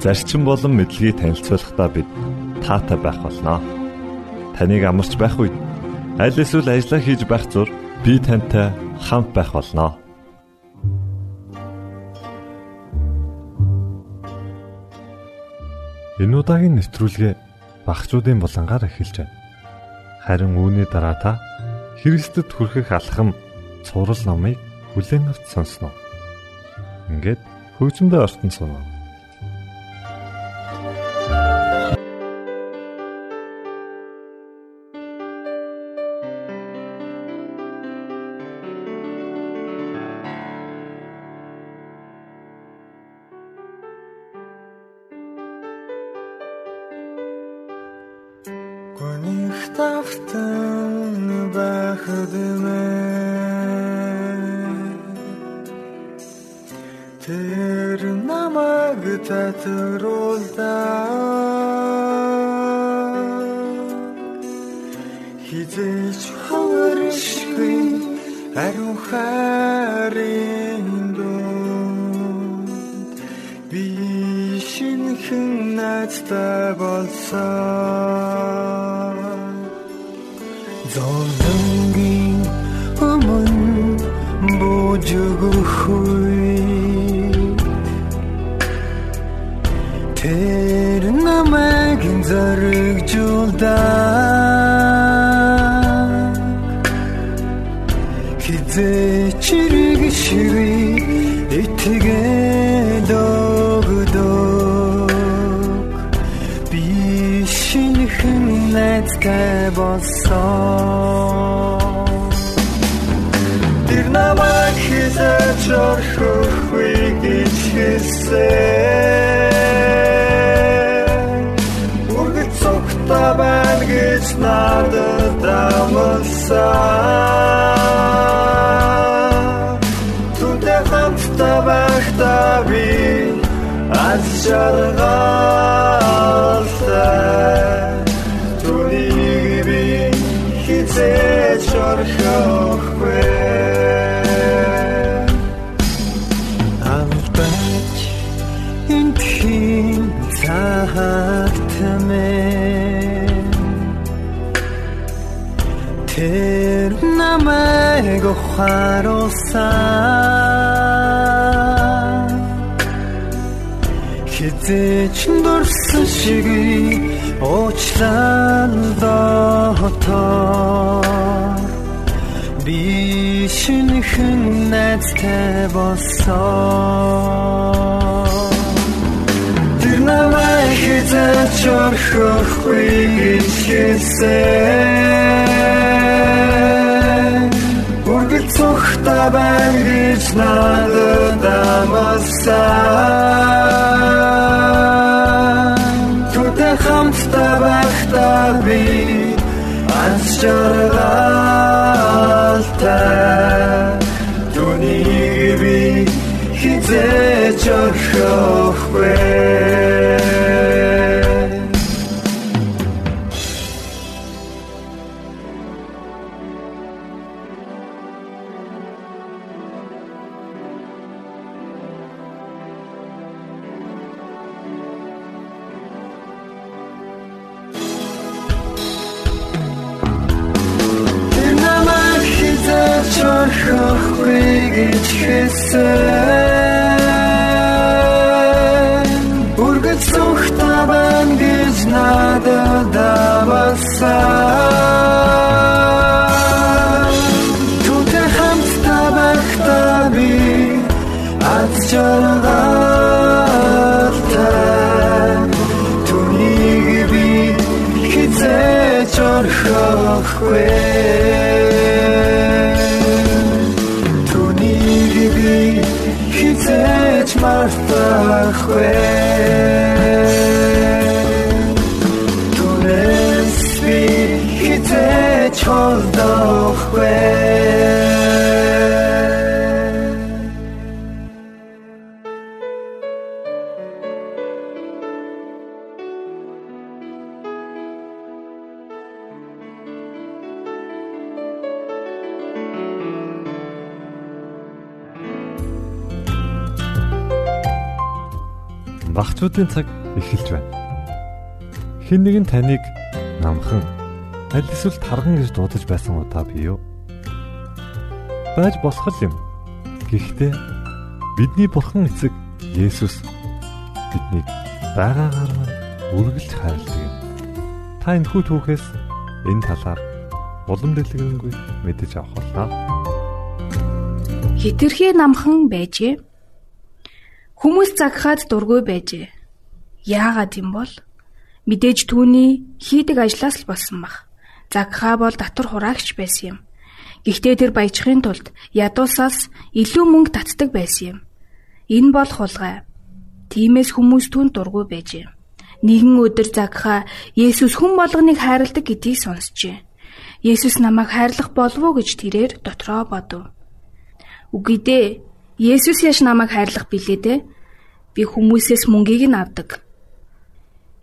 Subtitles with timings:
[0.00, 2.08] зарчим болон мэдлэгийг танилцуулахдаа бид
[2.64, 3.60] таатай байх болноо.
[4.56, 5.52] Таныг амарч байх үед
[6.16, 7.68] аль эсвэл ажиллаа хийж байх зур
[8.04, 8.72] би тантай
[9.04, 10.00] хамт байх болноо.
[16.20, 17.32] Энэ удаагийн нэвтрүүлгээ
[17.84, 19.36] багчуудын булангаар эхэлж байна.
[20.24, 21.32] Харин үүний дараа та
[22.00, 23.36] Христэд хүрэхэх алхам
[23.84, 24.56] цуврал номыг
[24.96, 25.92] бүлээн авч сонсноо.
[27.08, 27.40] Ингээд
[27.76, 28.89] хөгжмөдөө ортон сунаа.
[65.50, 67.80] Хизээч хавршгүй
[68.64, 72.68] ариун хайрын дунд
[73.70, 73.84] би
[74.70, 77.50] шинхэн найзтай болсон
[80.94, 82.40] Золонгийн
[83.10, 83.84] өмнө
[84.60, 86.19] бууж өгөхгүй
[92.30, 92.38] намайг
[93.10, 93.74] зоригжуулдаа
[98.40, 100.80] Хизээ чирэг шири
[101.60, 105.10] итгээд өгдөг
[106.70, 106.86] Би
[107.46, 111.78] шинхэн найзтай болсон.
[113.88, 119.79] Тэр намайг хизээч орхихгүй гэж хэлсэн
[123.10, 126.70] цогта байна гэж надад амласан
[130.38, 132.88] Түнтэй хамтдаа байхдаа би
[133.90, 135.10] аз жаргалтай.
[138.62, 139.82] Түүнийг би
[140.64, 142.89] хизээч орхихгүй
[158.30, 159.58] намайг ухааруулсан
[164.32, 166.46] Хизээч дурсан шиг
[167.40, 170.10] уучлан дотор
[172.64, 174.40] Би шинхэн
[174.70, 176.20] найзтай болсон.
[179.80, 184.80] Тэр намайг хизээч орхихгүй гэж хэлсэн
[189.30, 192.50] цогта байна гэж надад амласан
[196.32, 198.82] Түтэй хамтдаа байхдаа би
[200.02, 201.10] аз жаргалтай
[234.20, 236.60] орхихгүй гэж хэлсэн
[239.64, 244.79] Үргэлж зүгтаа байна гэж надад авасан
[268.70, 269.19] square.
[299.40, 299.88] Багцуудын цаг
[300.20, 300.68] эхэлж байна.
[302.04, 302.84] Хэн нэгэн таныг
[303.40, 303.80] намхан
[304.52, 306.76] аль эсвэл тарган гэж дуудаж байсан удаа бий юу?
[308.52, 309.32] Байж болох юм.
[310.12, 310.52] Гэхдээ
[311.40, 312.28] бидний бурхан эцэг
[312.76, 313.24] Есүс
[314.12, 314.44] биднийг
[314.92, 315.76] байгаагаар маань
[316.20, 317.12] үргэлж хайрладаг юм.
[318.04, 318.84] Та энэ хүү түүхээс
[319.48, 320.00] энэ талаар
[320.68, 321.52] улам дэлгэрэнгүй
[321.88, 322.68] мэдэж авах болно.
[324.60, 326.28] Хитрхи намхан байжээ
[327.60, 329.28] Хүмүүс загхаад дургүй байжээ.
[330.08, 330.92] Яагаад юм бол
[331.68, 334.24] мэдээж түүний хийдэг ажлаас л болсон баг.
[334.72, 336.58] Загхаа бол татвар хураагч байсан юм.
[337.28, 341.18] Гэхдээ тэр баяжхын тулд ядуусаас илүү мөнгө татдаг байсан юм.
[341.92, 342.80] Энэ бол хулгай.
[343.52, 345.28] Тимээс хүмүүс түн дургүй байжээ.
[345.84, 347.04] Нэгэн өдөр загхаа
[347.36, 349.84] Есүс хүн болгоныг хайрладаг гэдгийг сонсчээ.
[350.40, 353.52] Есүс намайг хайрлах болов уу гэж тэрээр дотроо бодов.
[354.56, 355.06] Үгүй дээ.
[355.60, 357.38] Есүс яш намайг хайрлах билээ дээ.
[358.16, 359.84] Би хүмүүсээс мөнгийг нь авдаг.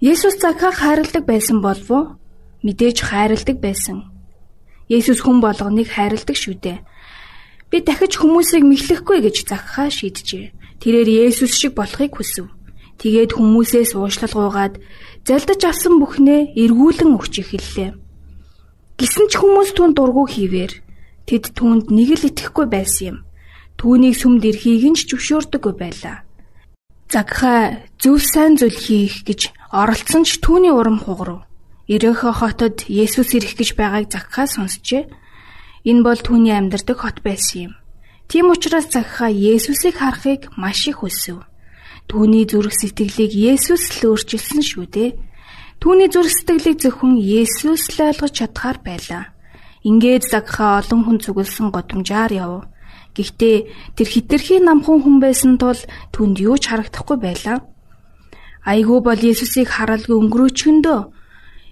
[0.01, 2.17] Есүс Закхаг хайрладаг байсан болов уу?
[2.65, 4.09] Мэдээж хайрладаг байсан.
[4.89, 6.81] Есүс хүн болгоныг хайрладаг шүү дээ.
[7.69, 10.49] Би дахиж хүмүүсийг мэхлэхгүй гэж Закхаа шийджээ.
[10.81, 12.49] Тэрээр Есүс шиг болохыг хүсв.
[12.97, 14.81] Тэгээд хүмүүсээс уушлал гуугаад
[15.21, 17.93] залдаж авсан бүхнээ эргүүлэн өгч эхэллээ.
[18.97, 20.81] Гисэн ч хүмүүс түн дургу хийвэр
[21.29, 23.17] тэд түүнд нэг л итгэхгүй байсан юм.
[23.77, 26.25] Түүнийг сүмд ирэхийг нь ч зөвшөөрдөггүй байлаа.
[27.13, 31.45] Загхаа зөв сайн зүйл хийх гэж оролцсон ч түүний урам хугарав.
[31.87, 35.07] Ирехө хотод Есүс ирэх гэж байгааг Загхаа сонсчээ.
[35.87, 37.73] Энэ бол түүний амьдардаг хот байсан юм.
[38.27, 41.47] Тийм учраас Загхаа Есүсийг харахыг маш их хүсв.
[42.11, 45.15] Түүний зүрх сэтгэлийг Есүс л өөрчилсөн шүү дээ.
[45.79, 49.31] Түүний зүрх сэтгэлийг зөвхөн Есүс л ойлгож чадхаар байлаа.
[49.87, 52.67] Ингээд Загхаа олон хүн зүгэлсэн годамжаар яв.
[53.17, 53.57] Гэхдээ
[53.97, 55.81] тэр хитрхи намхан хүн байсан тул
[56.13, 57.65] түнд юу ч харагдахгүй байлаа.
[58.61, 60.99] Айгүй бол Есүсийг харалгүй өнгөрөөчгөндөө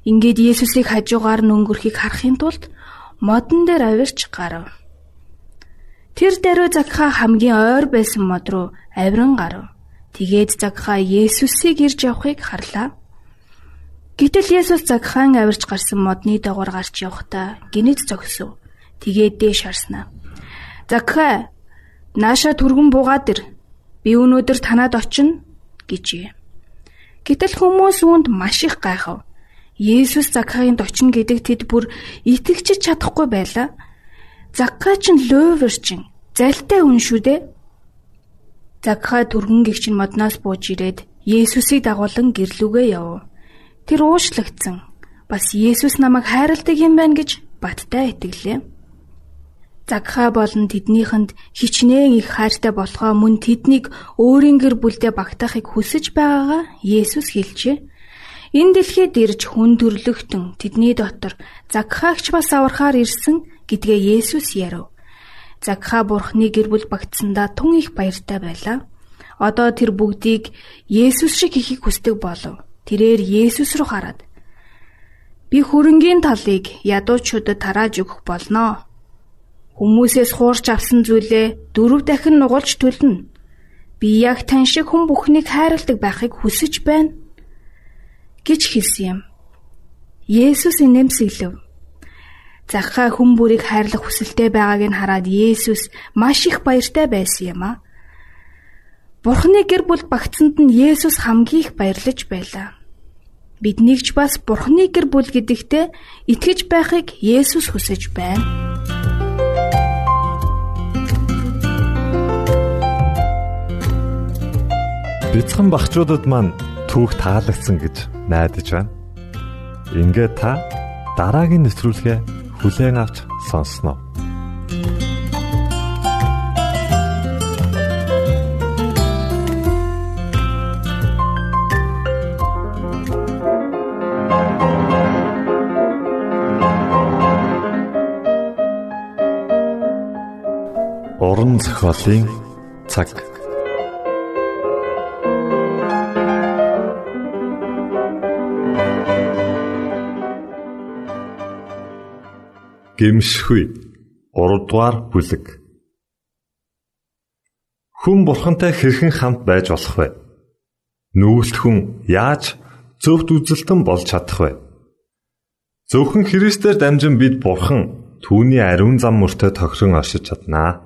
[0.10, 2.74] ингээд Есүсийг хажуугаар нь өнгөрөхийг харахын тулд
[3.22, 4.74] модон дээр авирч гарав.
[6.18, 8.66] Тэр даруй Закха хамгийн ойр байсан мод руу
[8.96, 9.70] авиран гарав.
[10.18, 12.98] Тэгээд Закха Есүсийг ирж явахыг харлаа.
[14.18, 18.56] Гэтэл Есүс Закхан авирч гарсан модны дагавар гарч явахдаа гинэд зогсов.
[19.04, 20.08] Тэгээд дээш харснаа.
[20.90, 21.50] Закхай
[22.16, 23.40] нааша түргэн буугаад ир.
[24.04, 25.42] Би өнөөдөр танад очино
[25.90, 26.34] гэжээ.
[27.26, 29.26] Гэтэл хүмүүс үүнд маш их гайхав.
[29.82, 31.90] Есүс Закхайд очино гэдэг тэд бүр
[32.24, 33.74] итгэж чадахгүй байлаа.
[34.54, 36.06] Закхай ч лөөвөрчин
[36.38, 37.40] залтай хүн шүү дээ.
[38.86, 43.26] Закхай түргэн гихчин модноос бууж ирээд Есүсийг дагуулan гэрлүүгээ яв.
[43.90, 44.86] Тэр уушлагдсан.
[45.26, 48.75] Бас Есүс намайг хайрладаг юм байна гэж баттай итгэлээ.
[49.86, 56.64] Загха болон тэднийхэнд хичнээн их хайртай болохоо мөн тэднийг өөрийн гэр бүлдээ багтаахыг хүсэж байгаагаа
[56.82, 57.86] Есүс хэлжээ.
[58.60, 61.38] Энэ дэлхийд ирж хүн төрлөختөн тэдний дотор
[61.70, 64.90] Загхаагч бас аврахаар ирсэн гэдгээ Есүс ярив.
[65.62, 68.90] Загха бурхны гэр бүл багтсандаа тун их баяртай байлаа.
[69.38, 70.50] Одоо тэр бүгдийг
[70.90, 72.66] Есүс шиг хийхийг хүсдэг болов.
[72.90, 74.20] Тэрээр Есүс рүү хараад
[75.50, 78.82] би хөрөнгийн талыг ядуучуудад тарааж өгөх болноо
[79.76, 83.28] Хүмүүсээс хуурч авсан зүйлээ дөрөв дахин нугалж төлнө.
[84.00, 87.12] Би яг тань шиг хүн бүхнийг хайрладаг байхыг хүсэж байна
[88.48, 89.20] гэж хэлсэн юм.
[90.32, 91.60] Есүс инэмсэглэв.
[92.72, 97.72] Захаа хүн бүрийг хайрлах хүсэлтэй байгааг нь хараад Есүс маш их баяртай байсан юм а.
[99.28, 102.80] Бурхны гэр бүл багцсанд нь Есүс хамгийн их баярлаж байлаа.
[103.62, 105.86] Биднийг ч бас Бурхны гэр бүл гэдэгтээ
[106.32, 108.85] итгэж байхыг Есүс хүсэж байна.
[115.36, 116.56] Бяцхан багчуудад маань
[116.88, 118.88] түүх таалагдсан гэж найдаж байна.
[119.92, 120.56] Ингээд та
[121.20, 122.24] дараагийн нэвтрүүлгээ
[122.64, 124.00] хүлээн авч сонсноо.
[141.20, 142.24] Уран зохиолын
[142.88, 143.25] цаг
[153.00, 153.64] гимшгүй
[154.36, 155.46] 3 дугаар бүлэг
[158.06, 160.08] Хүн бурхантай хэрхэн хамт байж болох вэ?
[161.18, 162.54] Нүгэлт хүн яаж
[163.02, 164.52] зөвхт үзэлтэн болж чадах вэ?
[165.90, 170.86] Зөвхөн Христээр дамжин бид бурхан түүний ариун зам мөртөө тохирон оршиж чаднаа.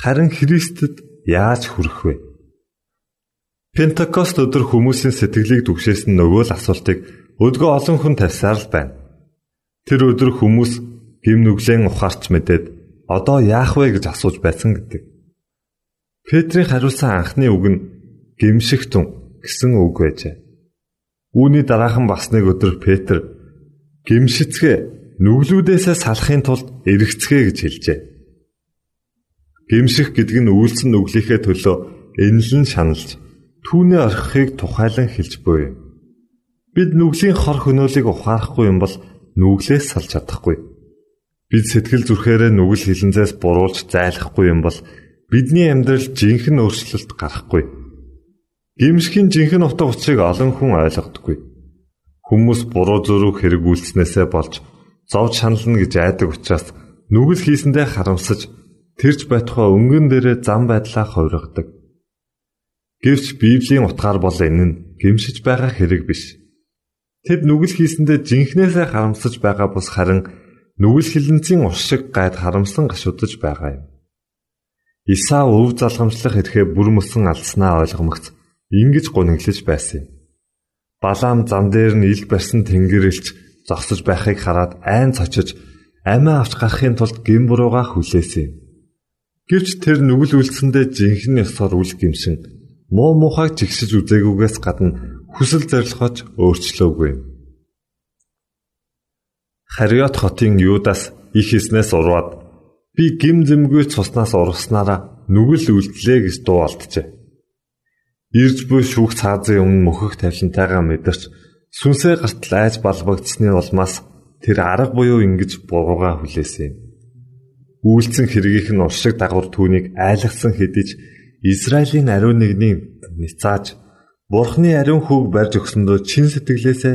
[0.00, 2.14] Харин Христэд яаж хүрэх вэ?
[3.76, 6.98] Пентакост өдөр хүмүүсийн сэтгэлийг түгшээсэн нөгөө л асуултыг
[7.36, 8.96] өдгөө олон хүн тавьсаар л байна.
[9.84, 10.93] Тэр өдөр хүмүүс
[11.24, 12.64] гим нүглэн ухаарч мэдээд
[13.08, 15.02] одоо яах вэ гэж асууж байсан гэдэг.
[16.28, 17.82] Петрийн хариулсан анхны үг нь
[18.40, 20.34] гимшигтэн гэсэн үг байжээ.
[21.32, 23.18] Үүний дараахан бас нэг өдөр Петр
[24.04, 24.76] гимшицгээ
[25.20, 27.98] нүглүүдээсээ салахын тулд эргэцгээ гэж хэлжээ.
[29.68, 31.76] Гимших гэдэг нь үйлсэн нүглийнхээ төлөө
[32.20, 33.16] энэлэн шаналж
[33.64, 35.72] түүний орхихыг тухайлан хэлж буй.
[36.76, 38.94] Бид нүглийн хор хөнөөлийг ухаарахгүй юм бол
[39.40, 40.73] нүглээс салж чадахгүй.
[41.54, 44.74] Бид сэтгэл зүрхээрээ нүгэл хилэнцээс буруулж зайлахгүй юм бол
[45.30, 47.62] бидний амьдрал жинхэнэ өөрчлөлт гарахгүй.
[48.74, 51.38] Гимшхийн жинхэнэ утга учирыг олон хүн ойлгодоггүй.
[52.26, 54.66] Хүмүүс буруу зөрүүг хэрэгүүлснээсээ болж
[55.06, 56.74] зовж шанална гэж айдаг учраас
[57.14, 58.50] нүгэл хийсэндээ харамсаж
[58.98, 61.70] тэрч байтугай өнгөн дээрээ зам байдлаа хувиргадаг.
[62.98, 66.34] Гэвч Библийн утгаар бол энэ нь гимшиж байгаа хэрэг биш.
[67.22, 70.42] Тэд нүгэл хийсэндээ жинхнээсээ харамсаж байгаа бус харин
[70.82, 73.84] нүгэл хилэнцийн ус шиг гайд харамсан гашуудж байгаа юм.
[75.14, 78.32] Исаа өв залгамжлах эрхээ бүр мөсөн алдснаа ойлгомогц
[78.72, 80.06] ингэж гуниглаж байсан юм.
[81.02, 83.26] Балаам зам дээр нь ил барьсан тэнгэрэлч
[83.68, 85.54] зогсож байхыг хараад айн цочиж
[86.02, 88.52] амиа авч гарахын тулд гин бурууга хүлээсэн юм.
[89.48, 92.36] Гэвч тэр нүгэл үлдсэндээ жинхэнэ ёсоор үл гимшин
[92.88, 94.96] муу мухайг чигсэж үзээгүйгээс гадна
[95.36, 97.12] хүсэл зорилгооч өөрчлөөгүй.
[99.76, 102.28] Хариот хотын Юдас их хийснээс урваад
[102.96, 107.06] би гим зэмгүй цуснаас ургаснараа нүгэл үлдлээ гэж дуу алджээ.
[108.42, 111.22] Ирж буй шүүх цаазын өмнө мөхөх тавилантайгаа мэдэрч
[111.78, 114.02] сүнсээ гартал айж балбагдсны улмаас
[114.42, 116.84] тэр арга буюу ингэж бурууга хүлээсэн юм
[117.84, 120.96] үйлцэн хэргийнх нь уршиг дагавар түүнийг айлгсан хэдиж
[121.44, 122.80] Израилийн ариун нэгний
[123.20, 123.76] ницааж
[124.32, 126.94] Бурхны ариун хүүг барьж өгсөндөө чин сэтгэлээсээ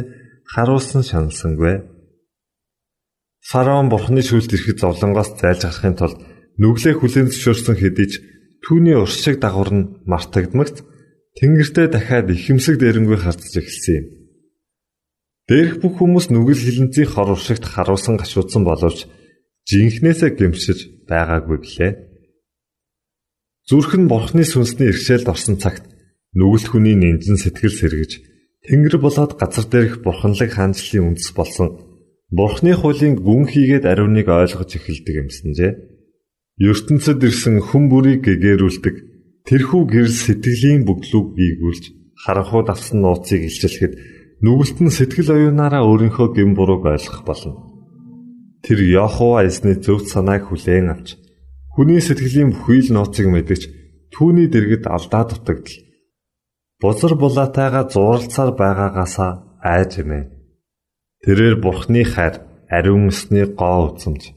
[0.50, 1.76] харуулсан шаналсангүй.
[3.50, 6.22] Фараон Бурхны шүүлт ирэхэд зовлонгоос зайлж гарахын тулд
[6.62, 8.12] нүглээ хүлээн зөвшөөрсөн хэдиж
[8.62, 10.86] түүний уршиг дагавар нь мартагдмагт
[11.34, 14.06] тэнгэртээ дахиад ихэмсэг дээрэнгүй хардж эхэлсэн юм.
[15.50, 19.10] Дээрх бүх хүмүүс нүгэл хилэнцгийн хор уршигт харуулсан гашуудсан боловч
[19.66, 21.94] жинхнээсээ гэмшиж байгаагүй гэлээ.
[23.66, 25.90] Зүрх нь бурхны сүнсний иргэшээлд орсон цагт
[26.38, 28.12] нүгэлт хүний нэмжин сэтгэл сэргэж
[28.70, 31.89] Тэнгэр болоод газар дээрх бурханлаг хаанчлалын үндэс болсон
[32.30, 35.72] Бурхны хуулийн гүн хийгээд ариуныг ойлгож эхэлдэг юмсанжээ.
[36.62, 38.96] ертөнцид ирсэн хүн бүрийг гэгэрүүлдэг
[39.50, 41.84] тэрхүү гэрэл сэтгэлийн бүглүүг биегүүлж
[42.22, 43.94] харанхууд авсан нууцыг илчлэхэд
[44.46, 47.58] нүгэлт нь сэтгэл оюунаараа өөрийнхөө гэм бурууг ойлгох болно.
[48.62, 51.18] Тэр Яхова эзний зөв санааг хүлээн авч
[51.74, 53.62] хүний сэтгэлийн бүхий л нууцыг мэдэж
[54.14, 55.82] түүний дэргэд алдаа дутагдал
[56.78, 59.32] бузар булаатайгаа зуралцаар байгаагаасаа
[59.64, 60.39] айж эмээ.
[61.24, 62.40] Тэрээр бурхны хайр,
[62.72, 64.32] ариун өсний гоо үзэмж,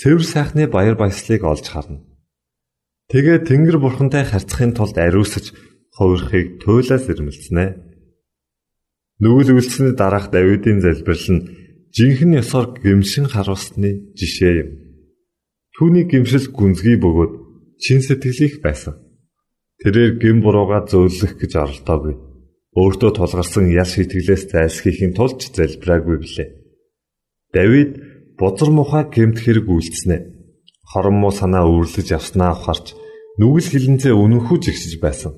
[0.00, 2.00] цэвэр сайхны баяр баясгалыг олж харна.
[3.12, 5.54] Тэгээ Тэнгэр бурхантай харьцахын тулд ариусж
[5.94, 7.66] хувирхыг туйлаас ирмэлцэнэ.
[9.22, 11.46] Нүгэл үлдсэний дараах Давидын залбирал нь
[11.94, 14.70] жинхэнэ ёсоор гэмшин харуулсны жишээ юм.
[15.78, 17.32] Түүний гэмшил гүнзгий бөгөөд
[17.80, 18.98] чин сэтгэлийнх байсан.
[19.80, 22.25] Тэрээр гэм бурууга зөөлөх гэж оролдоогүй.
[22.76, 26.48] Өөртөө тулгарсан ял шитгэлээс зайлсхийхин тулд залбираагүй билээ.
[27.56, 27.90] Давид
[28.36, 30.16] бузар мухай гэмт хэрэг үйлдэснэ.
[30.92, 32.92] Хорон муу санаа үүрлэж явснаа ухаарч
[33.40, 35.32] нүгэл хилэнцээ үнэнхүү жигсэж байсан.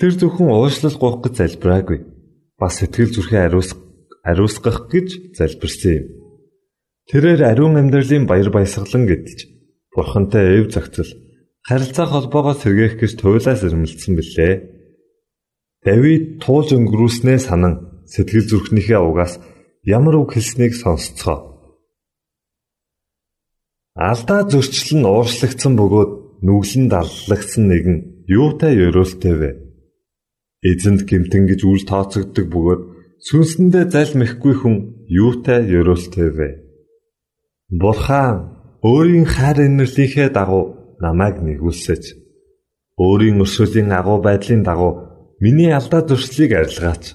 [0.00, 1.98] Тэр зөвхөн уушлал гоох гэж залбираагүй.
[2.56, 3.84] Бас сэтгэл зүрхээ ариусгах
[4.24, 6.06] ариусгах гэж залбирсан юм.
[7.12, 9.40] Тэрээр ариун амьдралын баяр баясгалан гэдэлж
[9.94, 11.08] бурхантай эв загцал
[11.64, 14.54] харилцаа холбоогоо сэргээх гэж туйлаас ирмэлцсэн билээ.
[15.88, 19.40] Давид туулж өнгөрүүлснээ санан сэтгэл зүрхнийхээ угаас
[19.96, 21.38] ямар үг хэлснийг сонсцгоо.
[23.96, 27.96] Алдаа зөрчил нь ууршлагдсан бөгөөд нүглэн даллагдсан нэгэн
[28.28, 29.50] юутай ёроолтой вэ?
[30.68, 32.82] Эзэнд гимтэн гэж үл тооцогддог бөгөөд
[33.26, 34.76] Сүнсэндээ залмихгүй хүн
[35.08, 36.48] юутай ёроолтой вэ?
[37.80, 38.36] Бурхан
[38.84, 40.64] өөрийн хайр инэрлийнхээ дагуу
[41.00, 42.02] намайг нэгүүлсэж
[42.94, 45.07] өөрийн өршөөлийн агуу байдлын дагуу
[45.40, 47.14] миний алдаа зуршлыг арилгаач.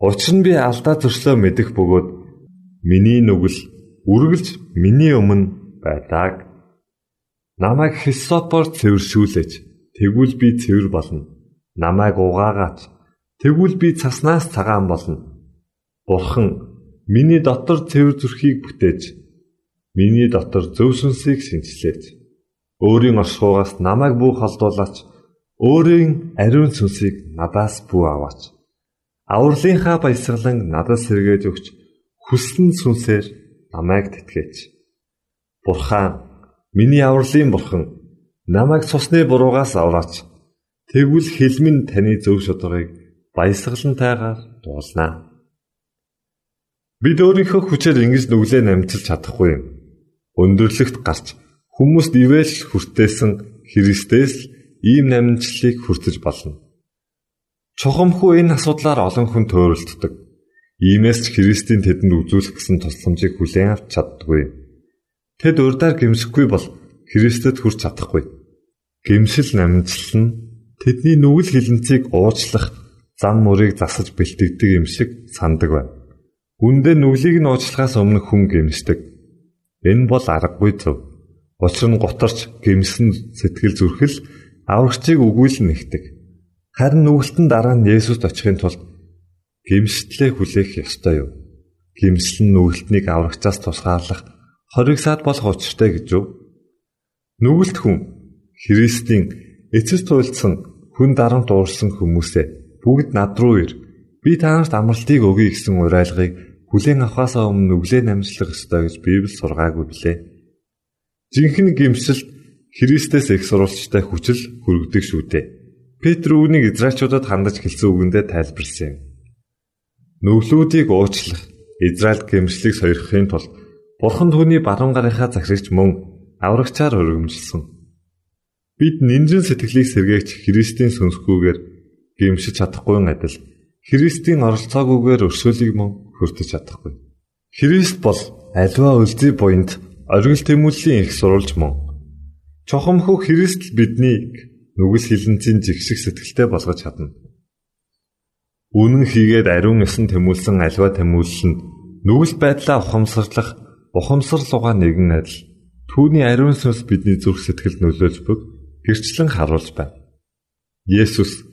[0.00, 2.08] Учир нь би алдаа зуршлоо мэдэх бөгөөд
[2.90, 3.58] миний нүгэл
[4.12, 6.46] үргэлж миний өмнө байдаг.
[7.58, 9.52] Намайг хисопор цэвэршүүлээч.
[9.96, 11.26] Тэгвэл би цэвэр болно.
[11.74, 12.86] Намайг угаагаач.
[13.42, 15.16] Тэгвэл би цаснаас цагаан болно.
[16.06, 16.48] Бурхан
[17.06, 19.02] миний дотор цэвэр зүрхийг бүтээж
[19.98, 22.02] миний дотор зөв сүнсийг шинчлээч.
[22.78, 24.96] Өөрийн оршихугаас намайг бүү холдуулаач.
[25.58, 28.54] Өөрийн ариун сүнсийг надаас бүү аваач.
[29.26, 31.66] Авралынхаа баясгалан надад сэргээж өгч
[32.30, 33.26] хүссэн сүнсээр
[33.74, 34.54] намайг тэтгэж.
[35.66, 36.22] Бурхан
[36.70, 37.82] миний авралын бурхан
[38.46, 40.22] намайг цусны буруугаас авраач.
[40.94, 42.94] Тэгвэл хэлмэн таны зөв шударгыг
[43.34, 45.26] баясгалантайгаар дуулнаа.
[47.02, 49.62] Бид өөрийнхөө хүчээр ингэж нүглээ намжиж чадахгүй юм.
[50.38, 51.34] Өндөрлөгт гарч
[51.76, 53.30] хүмүүст ивэл хүртээсэн
[53.68, 54.34] Христээс
[54.82, 56.58] ийм намжлалыг хүртэж болно.
[57.78, 60.12] Чухамхүү энэ асуудлаар олон хүн төөрөлддөг.
[60.82, 64.42] Иймээс ч Христийн тэдэнд үзүүлэх гэсэн тусламжийг хүлээн авч чаддаггүй.
[65.38, 66.64] Тэд урдаар гимшихгүй бол
[67.10, 68.22] Христэд хүрч чадахгүй.
[69.06, 70.34] Гимшил намжлал нь
[70.82, 72.74] тэдний нүгэл хилэнцгийг уучлах
[73.18, 75.90] зам мөрийг засаж бэлтгэдэг юм шиг сандаг байна.
[76.58, 78.98] Үндэ нүглийг нь уучлахаас өмнө хүн гимшдэг.
[79.86, 80.98] Энэ бол аргагүй зөв.
[81.62, 84.16] Учир нь гутарч гимсэн сэтгэл зүрхэл
[84.68, 86.04] аврагчийг үгүйлэн нэгдэг.
[86.76, 88.78] Харин нүгэлтэн дараа нь Есүст очихын тулд
[89.64, 91.30] гимштлээ хүлээх ёстой юу?
[91.96, 94.22] Гимсэл нь нүгэлтнийг аврагчаас тусгаарлах
[94.76, 96.24] хориг саад болох учиртай гэж юу?
[97.40, 97.96] Нүгэлт хүн
[98.60, 99.24] Христийн
[99.72, 100.52] эцэс туйлдсан
[100.94, 103.72] хүн дарамт уурсан хүмүүсээ бүгд над руу ир.
[104.22, 106.32] Би танарт амралтыг өгье гэсэн уриалгыг
[106.68, 110.16] хүлээн авахаас өмнө нүглээ намжлах ёстой гэж Библи сургаагүй билээ.
[111.32, 112.37] Жинхэнэ гимсэлд
[112.78, 115.44] Христэс их сурвалжтай хүчил хүргэдэг шүү дээ.
[115.98, 118.98] Петр үүнийг Израильчуудад хандаж хэлсэн үгэндээ тайлбарлсан юм.
[120.22, 121.42] Нүглүүдийг уучлах
[121.82, 123.50] Израиль гимслийг сойрхохын тулд
[123.98, 125.90] Бурхан түүний баруун гарынхаа захирагч мөн
[126.38, 127.66] аврагчаар өргөмжилсөн.
[128.78, 131.58] Бид нинжин сэтгэлийг сэргээгч Христийн сүнсгүйгээр
[132.14, 133.42] гимшиж чадахгүй адил
[133.82, 136.94] Христийн оролцоогүйгээр өршөөлийг мөн хүртэж чадахгүй.
[137.58, 138.20] Христ бол
[138.54, 141.87] альва үлзий буйнд оргил тэмүүллийн их сурулж мөн.
[142.68, 147.16] Чохомхоо Христ биднийг нүгэл хилэнцийн жигших сэтгэлтэй болгож чадна.
[148.76, 151.60] Үнэн хийгээд ариун ёсон тэмүүлсэн альва тэмүүлэл нь
[152.04, 153.56] нүгэл байдлаа ухамсарлах
[153.96, 155.38] ухамсарлууга нэгэн адил
[155.88, 158.40] түүний ариун сүнс бидний зүрх сэтгэл нөлөөлж бүг
[158.84, 159.96] гэрчлэн харуулж байна.
[160.84, 161.48] Есүс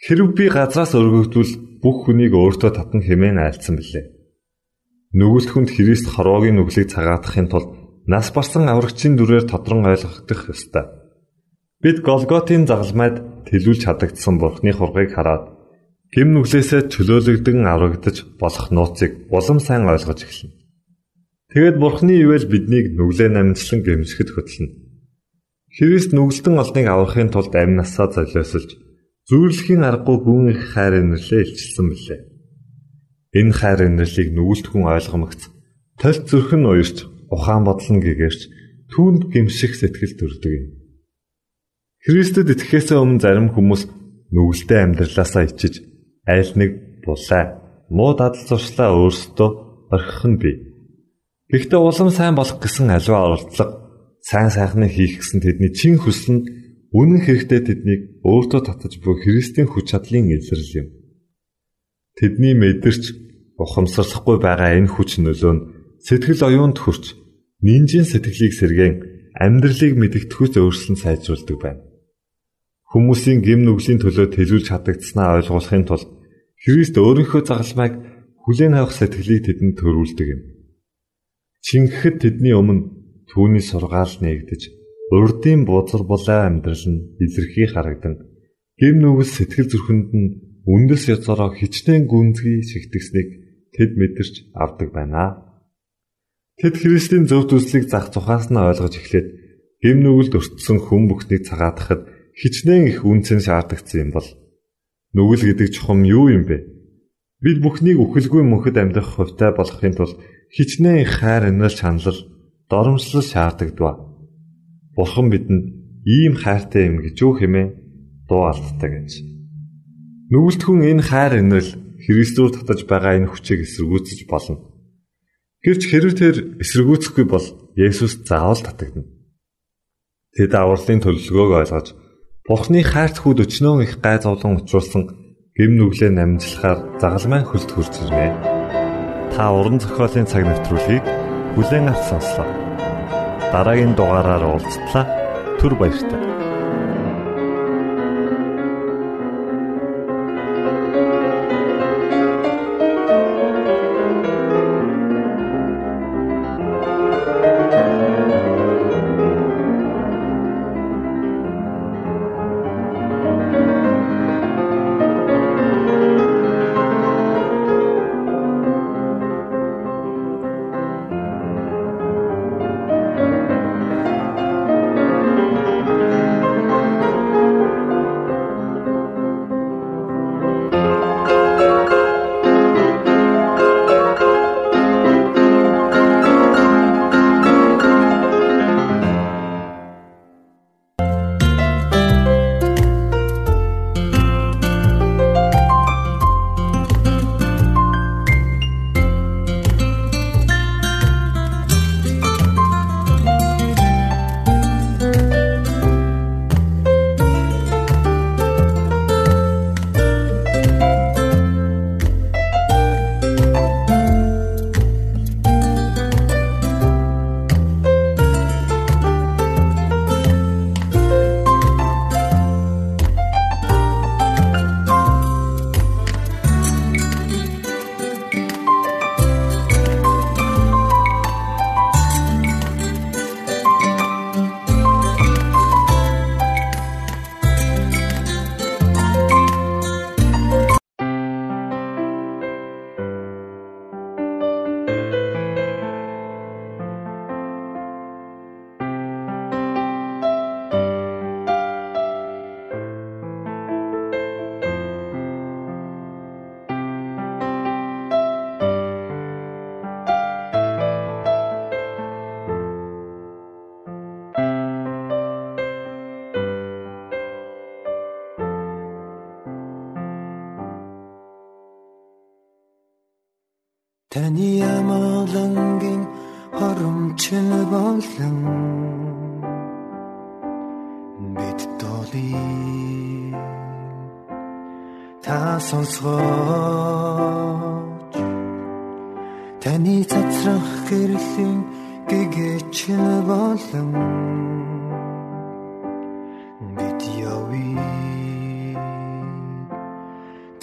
[0.00, 1.52] хэрв би газраас өргөгдвөл
[1.84, 4.08] бүх хүнийг өөртөө татна хэмээн айлцсан билээ.
[5.12, 10.86] Нүгэлт хүнд Христ хорвоогийн нүглийг цагаатахын тулд нас барсан аврагчийн дүрээр тодрон ойлгох ёстой.
[11.82, 15.54] Бид Голготын загалмайд тэлүүлж хадагдсан Бурхны хургийг хараад
[16.14, 20.54] гим нүглээсээ чөлөөлөгдөн аврагдаж болох нууцыг улам сайн ойлгож эхэлнэ.
[21.52, 24.74] Тэгэд Бурхны ивэл биднийг нүглээ намжлан гэмшихэд хөтлөнө.
[25.72, 28.76] Христ нүгэлтэн олныг аврахын тулд амь насаа золиосолж
[29.28, 32.20] зүйрлэхийн аргагүй гүн их хайр инэрлээ илчилсэн билээ.
[33.38, 35.48] Энэ хайр инэрлийг нүгэлт хүн ойлгомогц
[35.96, 36.98] толь зүрх нь уярч
[37.32, 38.40] ухаан бодол нь гэгэрч
[38.92, 40.66] түүнд гэмших сэтгэл төрдөг юм.
[42.04, 43.88] Христэд итгэхээс өмнө зарим хүмүүс
[44.34, 45.80] нүгэлтэй амьдралаасаа ичиж
[46.28, 46.70] айл нэг
[47.06, 47.44] булаа
[47.88, 49.50] муу дадал зуршлаа өөрсдөө
[49.94, 50.56] орхих нь бий.
[51.52, 53.82] Гэхдээ улам сайн болох гэсэн аливаа оролдлого
[54.24, 56.46] сайн сайхныг хийх гэсэн тэдний чин хүсэл нь
[56.96, 60.88] үнэн хэрэгтээ тэднийг өөртөө татаж буй Христийн хүч чадлын илрэл юм.
[62.16, 63.02] Тэдний мэдэрч
[63.62, 65.64] ухамсарлахгүй байгаа энэ хүч нөлөө нь
[66.06, 67.04] сэтгэл оюунд хүрч
[67.62, 68.94] нинжийн сэтгэлийг сэргээн
[69.38, 71.82] амьдралыг мэдгэдэхүйц өөрчлөн сайжруулдаг байна.
[72.92, 76.08] Хүмүүсийн гим нүглийн төлөө тэлүүлж хадагдсанаа ойлгуулахын тулд
[76.62, 77.94] Христ өөрийнхөө загалмайг
[78.44, 80.42] хүлээн авах сэтгэлийг тэдэнд төрүүлдэг юм.
[81.66, 82.90] Чингэхэд тэдний өмнө
[83.30, 84.62] түүний сургаал нээгдэж
[85.14, 88.14] урдын бузар булаа амьдрал нь илэрхий харагдан
[88.80, 90.28] гэм нүгэл сэтгэл зүрхэнд нь
[90.66, 93.28] үндэс язаараа хичнээн гүнзгий шигтгсэнийг
[93.74, 95.51] тэд мэдэрч авдаг байна.
[96.62, 99.28] Тэд Христийн зөв төслийг зах тухаас нь ойлгож эхлээд
[99.82, 102.06] гэм нүгэлд өртсөн хүн бүхнийг цагаатахад
[102.38, 104.28] хичнээн их үнцэн шаардагдсан юм бол
[105.10, 106.62] нүгэл гэдэг чухам юу юм бэ?
[107.42, 110.22] Бид бүхнийг үхэлгүй мөнхөд амьдрах хувьтай болохын тулд
[110.54, 112.18] хичнээн хайр инээл чанал
[112.70, 113.74] доромжлол шаарддаг.
[114.94, 115.66] Бурхан бидэнд
[116.06, 117.74] ийм хайртай юм гэж юу хэмээн
[118.30, 119.10] дуу алддаг гэж.
[120.30, 121.74] Нүгэлт хүн энэ хайр инээл
[122.06, 124.71] Христээр татаж байгаа энэ хүчийг эсэргүүцэж болно.
[125.62, 127.46] Гэвч хэрэг тэр эсэргүүцэхгүй бол
[127.78, 129.06] Есүс заавал татагдана.
[130.34, 131.88] Тэд авралын төлөвлөгөөг ойлгож
[132.42, 135.06] Бурхны хайрт хүүд өчнөө их гай зовлон учруулсан
[135.54, 138.52] гим нүглээ намжлахаар загалмайн хөлт хурж ирнэ
[139.36, 141.04] та уран зохиолын цаг навтруулыг
[141.56, 142.48] бүлээн авч сонслоо.
[143.52, 145.04] Дараагийн дугаараар уулзтлаа.
[145.56, 146.31] Түр баярлалаа.
[278.02, 278.36] Болон
[281.36, 283.34] бид долий
[285.22, 286.12] та сонсгооч.
[289.62, 291.58] Таны цацрах гэрлийн
[292.10, 292.78] гэгэч
[293.28, 293.90] болон
[296.76, 297.00] бид
[297.34, 298.76] явъя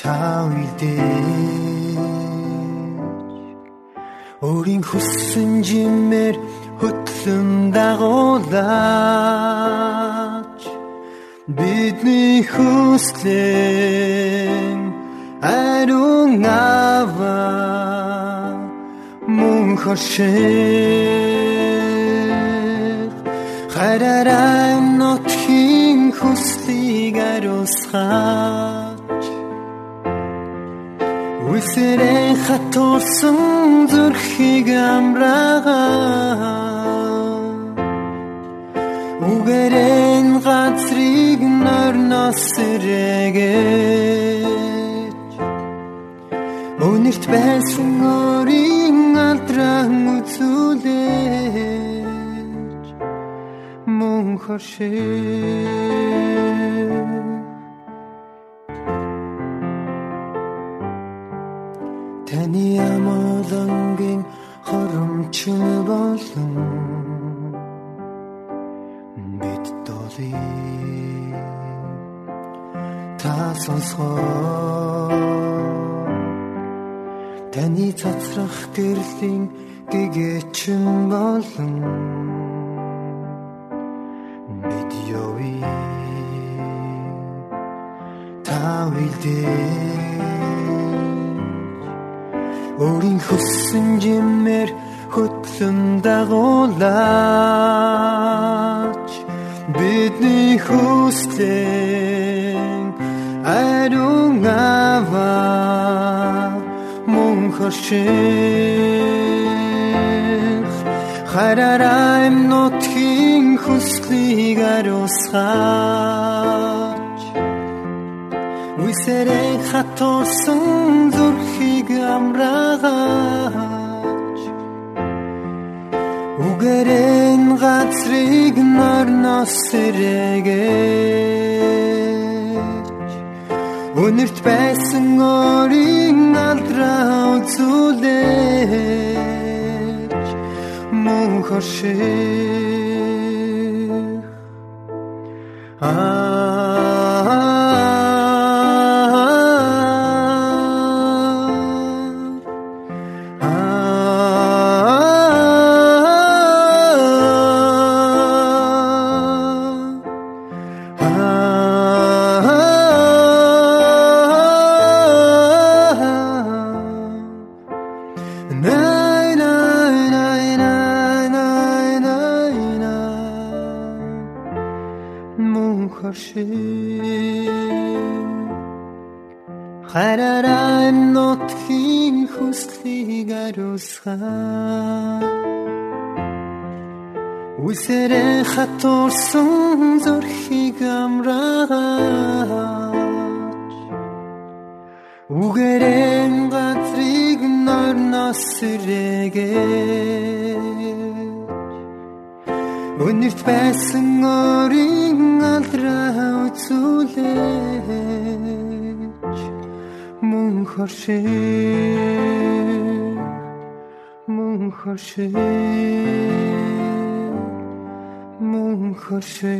[0.02, 1.49] та үдээ
[4.41, 6.36] өөрийн хүссэн жимээр
[6.82, 8.70] хөтлөн дагуулаач.
[11.58, 14.00] Бидний хүслэн
[15.42, 17.39] ариун ава
[19.38, 21.20] мөн хошээ
[23.74, 28.68] хараарай нотхийн хүслийг ариусгаа
[31.69, 33.39] Үсэрэн хатуулсан
[33.91, 36.49] зүрхийг амраагаа
[39.29, 43.53] Үгэрэн газрыг норноос сэрэгэж
[46.89, 51.65] Өнөрт байсан өрийн алдран үзүүлэж
[53.97, 55.89] Мөн хоршээ
[73.69, 75.10] сонсгоо.
[77.53, 79.43] Таны цацрах гэрлийн
[79.91, 81.73] гэгэчин болон
[84.69, 84.91] бид
[85.25, 85.77] явъя
[88.47, 90.10] та үлдээ
[92.84, 94.69] өөрийн хүссэн жимээр
[95.13, 96.89] хөтлөн дагуулаач.
[99.77, 102.09] Бидний хүслэн
[107.69, 108.10] мөн хоших
[111.34, 115.29] хараарай нотхийн хүслийг ариусгаач.
[118.86, 123.60] Үсэрэн хатуусан зүрхийг амраагач.
[126.47, 131.38] Үгэрэн газрыг нарнаас сэрэгэж
[134.10, 138.10] Өнөрт байсан өрийн алдраа үзүүлэж
[141.06, 142.89] мөн хошиг
[145.82, 146.38] Най
[195.30, 199.38] Үгэрэн газрыг норноос сэрээгээ
[202.98, 207.70] Өнөрт байсан өрийн алдраа үзүүлээч.
[210.30, 211.30] Мөн хоршиг
[214.26, 215.38] Мөн хоршиг
[218.50, 219.60] Мөн хоршиг